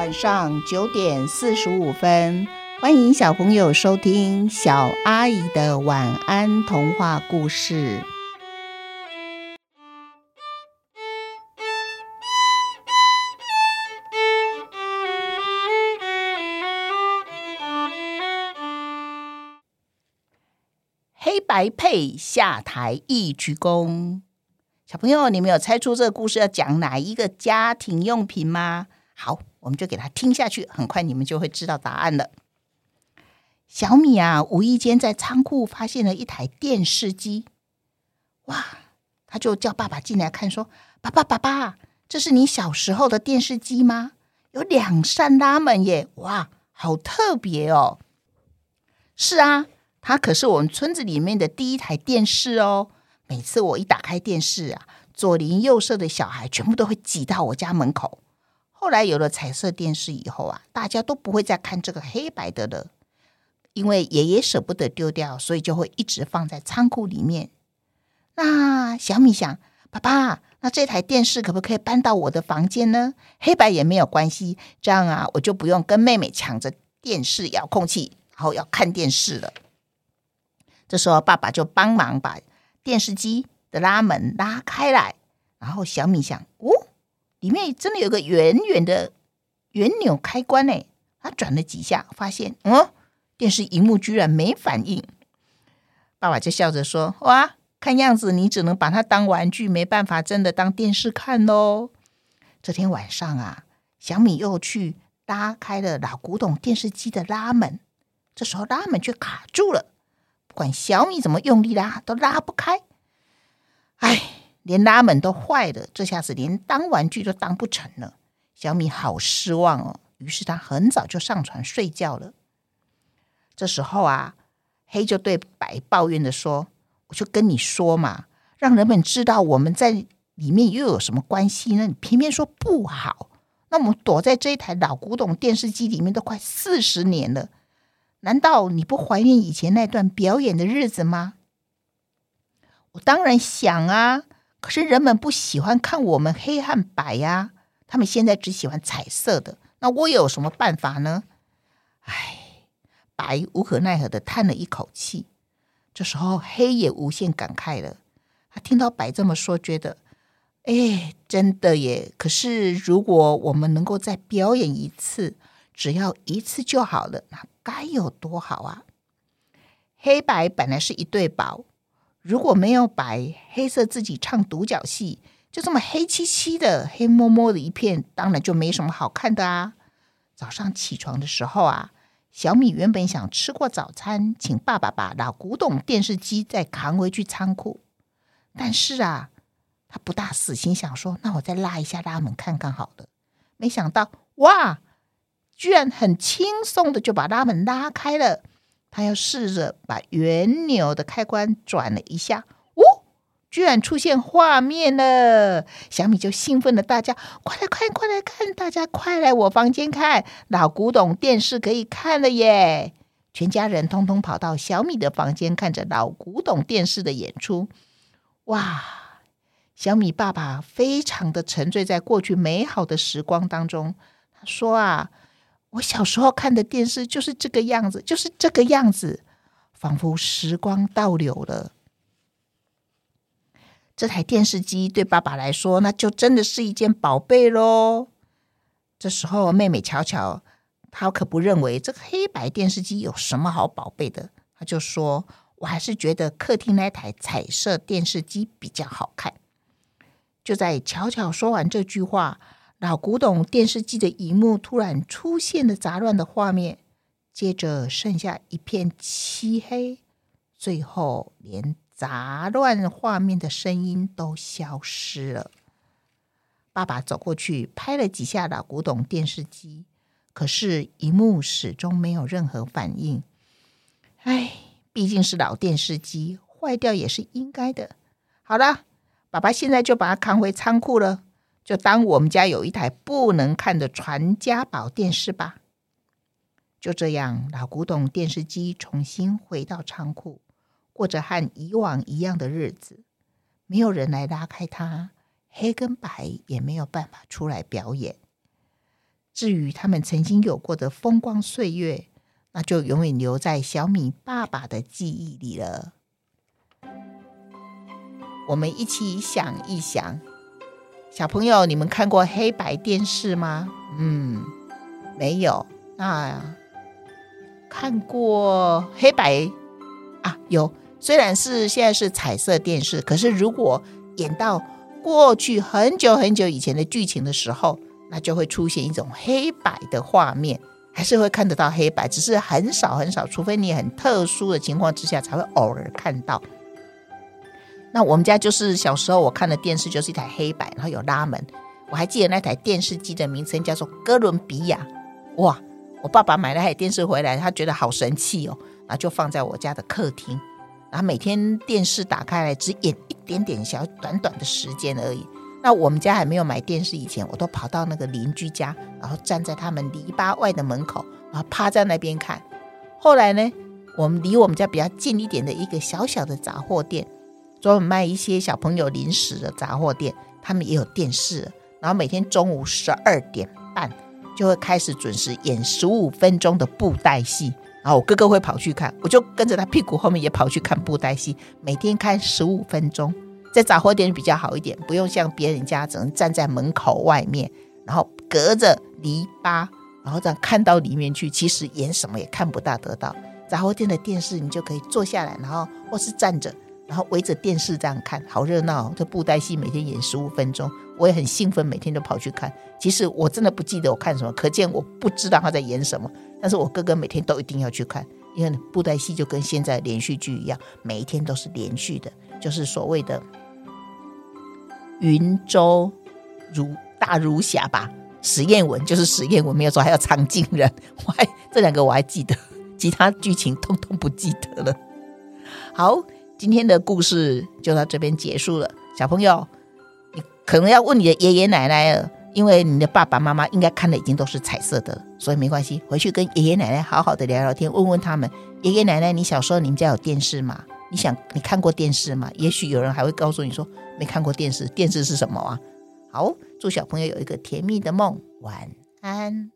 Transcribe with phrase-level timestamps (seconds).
[0.00, 2.48] 晚上九点四十五分，
[2.80, 8.02] 欢迎小朋友收听小阿姨的晚安童话故事。
[21.12, 24.22] 黑白配下台一鞠躬。
[24.86, 28.86] 小朋友，你们有猜出这个故事要讲哪一个家庭用品吗？
[29.22, 32.30] 好，我们就给他听下去，很快你们就会知道答案了。
[33.68, 37.44] 小米啊，无意间在仓库发现了一台电视机，
[38.46, 38.64] 哇！
[39.26, 40.70] 他就叫爸爸进来看，说
[41.02, 41.76] ：“爸爸，爸爸，
[42.08, 44.12] 这是你小时候的电视机吗？
[44.52, 47.98] 有两扇拉门耶，哇，好特别哦！”
[49.14, 49.66] 是啊。
[50.00, 52.88] 它可是我们村子里面的第一台电视哦。
[53.26, 58.22] 每次我一打开电视啊，左邻右舍的小孩全部都会挤到我家门口。
[58.80, 62.86] 后来有了彩色电视以后啊，大家都不会再看这个黑白的了，
[63.74, 67.50] 因为爷爷舍不得丢掉，所以就会一直放在仓库里面。
[68.36, 69.58] 那小米想，
[69.90, 73.12] 爸爸，那这台电视可不可以搬到我的房间呢？
[73.38, 76.72] 黑白也没有关系，这样啊，我就不用跟妹妹抢着
[77.02, 79.52] 电视遥控器，然后要看电视了。
[80.88, 82.38] 这时候，爸爸就帮忙把
[82.82, 85.16] 电视机的拉门拉开来，
[85.58, 86.86] 然后小米想：哦，
[87.40, 89.12] 里面真的有个圆圆的
[89.72, 90.86] 圆钮开关呢。
[91.22, 92.88] 他转了几下，发现，嗯，
[93.36, 95.04] 电视荧幕居然没反应。
[96.18, 101.90] 爸爸就笑着说：“哇，看样子你只能把它当玩具，没办法真的当电视看喽。”
[102.62, 103.64] 这天晚上啊，
[103.98, 107.80] 小米又去拉开了老古董电视机的拉门，
[108.34, 109.86] 这时候拉门却卡住了。
[110.46, 112.80] 不管小米怎么用力拉，都拉不开。
[113.98, 114.22] 哎，
[114.62, 118.16] 连拉门都坏了，这下子连当玩具都当不成了。
[118.54, 120.00] 小米好失望哦。
[120.18, 122.34] 于是他很早就上床睡觉了。
[123.56, 124.34] 这时候啊，
[124.86, 126.68] 黑就对白抱怨的说
[127.08, 128.26] ：“我就跟你说嘛，
[128.58, 131.86] 让人们知道我们在里面又有什么关系呢？
[131.86, 133.30] 你偏偏说不好。
[133.70, 137.48] 那我们躲在这一台老古董电视机里面都快四十年了。”
[138.22, 141.32] 难道你不怀念以前那段表演的日子吗？
[142.92, 144.24] 我当然想啊，
[144.60, 147.50] 可是人们不喜欢看我们黑和白呀，
[147.86, 149.58] 他们现在只喜欢彩色的。
[149.80, 151.24] 那我有什么办法呢？
[152.02, 152.66] 唉，
[153.16, 155.26] 白无可奈何的叹了一口气。
[155.92, 157.96] 这时候黑也无限感慨了。
[158.50, 159.96] 他听到白这么说，觉得，
[160.64, 162.12] 哎，真的耶。
[162.16, 165.36] 可是如果我们能够再表演一次，
[165.72, 167.44] 只要一次就好了，那。
[167.62, 168.84] 该有多好啊！
[169.98, 171.62] 黑白本来是一对宝，
[172.22, 175.20] 如果没有白，黑色自己唱独角戏，
[175.50, 179.74] 就这么黑漆漆的、黑摸摸的一片，当然就没什么好看的啊。
[180.34, 181.92] 早上起床的时候啊，
[182.30, 187.80] 小米原本想吃过早餐，请爸爸把老古董电视机再扛回去仓库，
[188.54, 189.30] 但是啊，
[189.88, 193.06] 他不大死心，想说那我再拉一下拉门看看好了。
[193.56, 194.80] 没想到，哇！
[195.54, 198.42] 居然很轻松的就把拉门拉开了。
[198.90, 203.02] 他要试着把圆钮的开关转了一下，哦，
[203.50, 205.64] 居然出现画面了！
[205.88, 207.14] 小米就兴奋的大叫
[207.44, 208.52] ：“快来看，快来看！
[208.52, 212.92] 大家快来我房间看，老古董电视可以看了耶！”
[213.32, 217.68] 全家人通通跑到小米的房间，看着老古董电视的演出。
[218.46, 218.82] 哇！
[219.76, 223.94] 小米爸爸非常的沉醉在过去美好的时光当中。
[224.32, 225.10] 他说：“啊。”
[225.70, 229.22] 我小时候看的电视就是这个样子，就是这个样子，
[229.72, 231.72] 仿佛时光倒流了。
[233.94, 238.08] 这台电视机对爸爸来说，那就真的是一件宝贝喽。
[238.98, 240.42] 这时候，妹妹巧巧，
[240.90, 249.34] 她可不认为这个黑白电视机有什么好宝贝的，她就说：“我还是觉得客厅那台彩色电视机比较好看。”
[250.42, 252.40] 就在巧巧说完这句话。
[252.80, 256.78] 老古董电视机的荧幕突然出现了杂乱的画面，
[257.30, 259.98] 接着剩下一片漆黑，
[260.56, 265.50] 最后连杂乱画面的声音都消失了。
[266.72, 269.84] 爸爸走过去拍了几下老古董电视机，
[270.32, 273.22] 可是荧幕始终没有任何反应。
[274.22, 274.52] 唉，
[274.90, 277.94] 毕竟是老电视机，坏掉也是应该的。
[278.42, 278.86] 好了，
[279.28, 281.24] 爸爸现在就把它扛回仓库了。
[281.64, 285.56] 就当我们家有一台不能看的传家宝电视吧。
[286.80, 290.40] 就这样，老古董电视机重新回到仓库，
[290.92, 293.00] 过着和以往一样的日子。
[293.66, 295.10] 没有人来拉开它，
[295.48, 298.16] 黑跟白也没有办法出来表演。
[299.32, 302.06] 至于他们曾经有过的风光岁月，
[302.52, 305.92] 那就永远留在小米爸爸的记忆里了。
[308.48, 310.18] 我们一起想一想，
[311.10, 313.68] 小朋友，你们看过黑白电视吗？
[313.98, 314.44] 嗯，
[315.18, 315.66] 没有。
[315.96, 316.40] 那
[317.68, 319.50] 看过黑白
[320.22, 320.38] 啊？
[320.48, 320.72] 有。
[321.00, 323.82] 虽然是现在是彩色电视，可是如果
[324.18, 324.62] 演到
[325.02, 327.78] 过去很久很久以前的剧情的时候，
[328.10, 330.60] 那就会出现一种黑白的画面，
[330.92, 336.40] 还是会看得到黑白，只是很少很少，除非你很特殊的情况之下才会偶尔看到。
[337.92, 341.44] 那我们家就是小时候我看的电视就是一台黑白，然后有拉门，
[341.90, 344.86] 我还记得那台电视机的名称叫做哥伦比亚。
[345.36, 345.60] 哇，
[346.02, 348.56] 我爸爸买了台电视回来，他觉得好神气哦，
[348.86, 350.38] 然后就放在我家的客厅。
[350.90, 355.26] 然后每天电视打开来只演一点点小短短的时间而已。
[355.62, 362.42] 那我们家还没有买电视以前，我都跑到那个邻居家，然后站在他们篱笆外的门口，然后趴在那边看。
[362.98, 363.52] 后来呢，
[363.96, 367.06] 我们离我们家比较近一点的一个小小的杂货店，
[367.60, 371.50] 专门卖一些小朋友零食的杂货店，他们也有电视。
[371.80, 373.90] 然后每天中午十二点半
[374.36, 377.52] 就会开始准时演十五分钟的布袋戏。
[377.82, 383.14] 然后我哥哥会跑去看，我就跟着他屁股后面也跑去看布袋戏，每天看十五分钟，
[383.54, 387.50] 在杂货店比较好一点，不用像别人家只能站在门口外面，
[387.86, 389.66] 然后隔着篱笆，
[390.04, 393.16] 然后这样看到里面去，其实演什么也看不大得到。
[393.48, 396.54] 杂货店的电视你就可以坐下来，然后或是站着，
[396.90, 398.92] 然后围着电视这样看，好热闹。
[398.96, 402.52] 这布袋戏每天演十五分钟，我也很兴奋，每天都跑去看。
[402.80, 406.10] 其实我真的不记得我看什么，可见我不知道他在演什么。
[406.42, 408.04] 但是我哥哥每天都一定要去看，
[408.34, 412.10] 因为布袋戏就跟现在连续剧一样，每一天都是连续的，
[412.40, 413.22] 就是所谓的
[414.98, 415.92] 云州
[416.52, 417.88] 如大如侠吧。
[418.20, 420.68] 史艳文就是史艳文，没有说还有长颈人，
[421.06, 422.34] 我还这两个我还记得，
[422.76, 424.76] 其他剧情通通不记得了。
[425.72, 426.02] 好，
[426.40, 428.70] 今天的故事就到这边结束了。
[428.96, 429.46] 小朋友，
[430.14, 432.10] 你可能要问你的爷爷奶奶了。
[432.32, 438.30] 因为你的爸爸妈妈应该看的已经都是彩色的，所以没关系，回去跟爷爷奶奶好好的聊聊天，问问他们，
[438.62, 440.64] 爷爷奶奶，你小时候你们家有电视吗？
[440.90, 442.30] 你想你看过电视吗？
[442.36, 445.58] 也许有人还会告诉你说没看过电视，电视是什么啊？
[446.10, 448.70] 好，祝小朋友有一个甜蜜的梦，晚
[449.02, 449.50] 安。